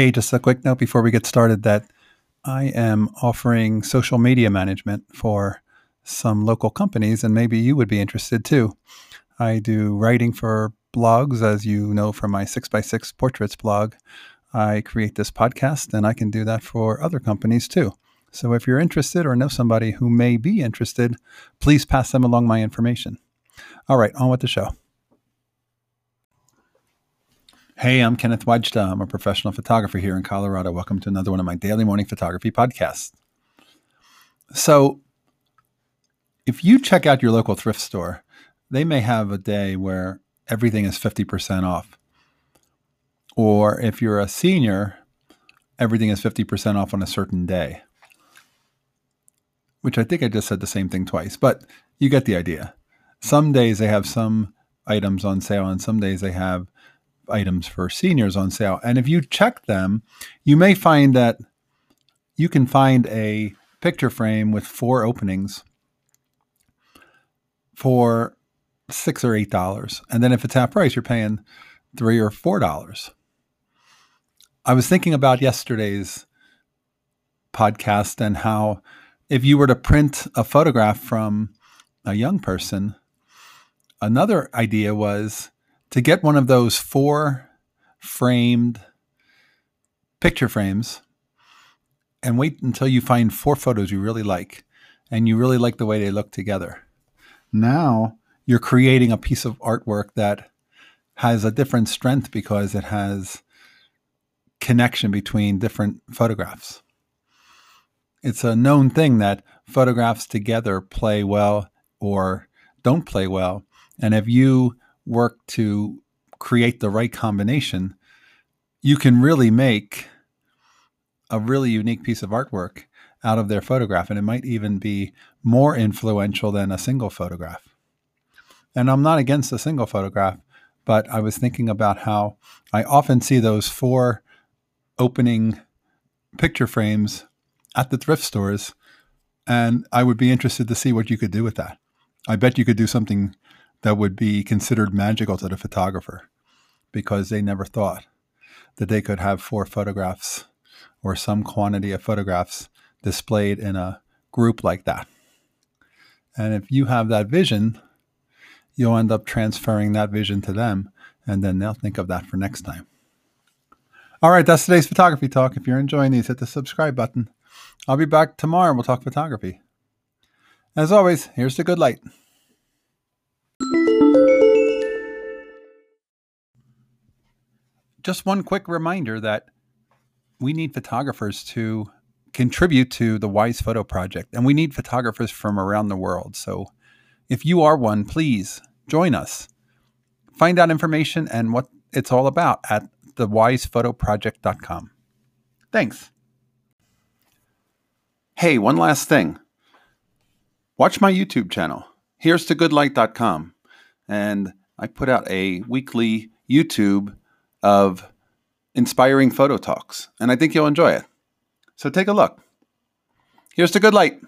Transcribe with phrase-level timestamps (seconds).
[0.00, 1.84] Hey, just a quick note before we get started that
[2.42, 5.60] I am offering social media management for
[6.04, 8.78] some local companies, and maybe you would be interested too.
[9.38, 13.92] I do writing for blogs, as you know from my 6x6 portraits blog.
[14.54, 17.92] I create this podcast, and I can do that for other companies too.
[18.32, 21.16] So if you're interested or know somebody who may be interested,
[21.60, 23.18] please pass them along my information.
[23.86, 24.70] All right, on with the show.
[27.80, 28.92] Hey, I'm Kenneth Wajda.
[28.92, 30.70] I'm a professional photographer here in Colorado.
[30.70, 33.10] Welcome to another one of my daily morning photography podcasts.
[34.52, 35.00] So,
[36.44, 38.22] if you check out your local thrift store,
[38.70, 41.96] they may have a day where everything is 50% off.
[43.34, 44.98] Or if you're a senior,
[45.78, 47.80] everything is 50% off on a certain day.
[49.80, 51.64] Which I think I just said the same thing twice, but
[51.98, 52.74] you get the idea.
[53.20, 54.52] Some days they have some
[54.86, 56.66] items on sale, and some days they have
[57.30, 58.80] items for seniors on sale.
[58.84, 60.02] And if you check them,
[60.44, 61.38] you may find that
[62.36, 65.64] you can find a picture frame with four openings
[67.74, 68.36] for
[68.90, 70.02] six or eight dollars.
[70.10, 71.40] And then if it's half price, you're paying
[71.96, 73.10] three or four dollars.
[74.64, 76.26] I was thinking about yesterday's
[77.52, 78.82] podcast and how
[79.28, 81.50] if you were to print a photograph from
[82.04, 82.94] a young person,
[84.00, 85.50] another idea was
[85.90, 87.48] to get one of those four
[87.98, 88.80] framed
[90.20, 91.02] picture frames
[92.22, 94.64] and wait until you find four photos you really like
[95.10, 96.82] and you really like the way they look together.
[97.52, 100.50] Now you're creating a piece of artwork that
[101.16, 103.42] has a different strength because it has
[104.60, 106.82] connection between different photographs.
[108.22, 112.48] It's a known thing that photographs together play well or
[112.82, 113.64] don't play well.
[113.98, 114.76] And if you
[115.10, 116.00] work to
[116.38, 117.94] create the right combination,
[118.80, 120.06] you can really make
[121.28, 122.84] a really unique piece of artwork
[123.22, 124.08] out of their photograph.
[124.08, 125.12] And it might even be
[125.42, 127.68] more influential than a single photograph.
[128.74, 130.38] And I'm not against a single photograph,
[130.84, 132.36] but I was thinking about how
[132.72, 134.22] I often see those four
[134.98, 135.60] opening
[136.38, 137.26] picture frames
[137.76, 138.74] at the thrift stores.
[139.46, 141.78] And I would be interested to see what you could do with that.
[142.28, 143.34] I bet you could do something
[143.82, 146.28] that would be considered magical to the photographer
[146.92, 148.04] because they never thought
[148.76, 150.44] that they could have four photographs
[151.02, 152.68] or some quantity of photographs
[153.02, 154.00] displayed in a
[154.32, 155.06] group like that.
[156.36, 157.80] And if you have that vision,
[158.74, 160.90] you'll end up transferring that vision to them,
[161.26, 162.86] and then they'll think of that for next time.
[164.22, 165.56] All right, that's today's photography talk.
[165.56, 167.30] If you're enjoying these, hit the subscribe button.
[167.88, 169.60] I'll be back tomorrow and we'll talk photography.
[170.76, 172.00] As always, here's the good light.
[178.02, 179.46] Just one quick reminder that
[180.38, 181.86] we need photographers to
[182.32, 186.36] contribute to the Wise Photo Project, and we need photographers from around the world.
[186.36, 186.66] So
[187.28, 189.48] if you are one, please join us.
[190.36, 192.84] Find out information and what it's all about at
[193.14, 194.90] thewisephotoproject.com.
[195.72, 196.10] Thanks.
[198.36, 199.38] Hey, one last thing.
[200.78, 201.84] Watch my YouTube channel.
[202.16, 203.54] Here's to goodlight.com.
[204.08, 207.16] And I put out a weekly YouTube
[207.62, 208.10] of
[208.74, 211.04] inspiring photo talks, and I think you'll enjoy it.
[211.76, 212.40] So take a look.
[213.54, 214.20] Here's to good light.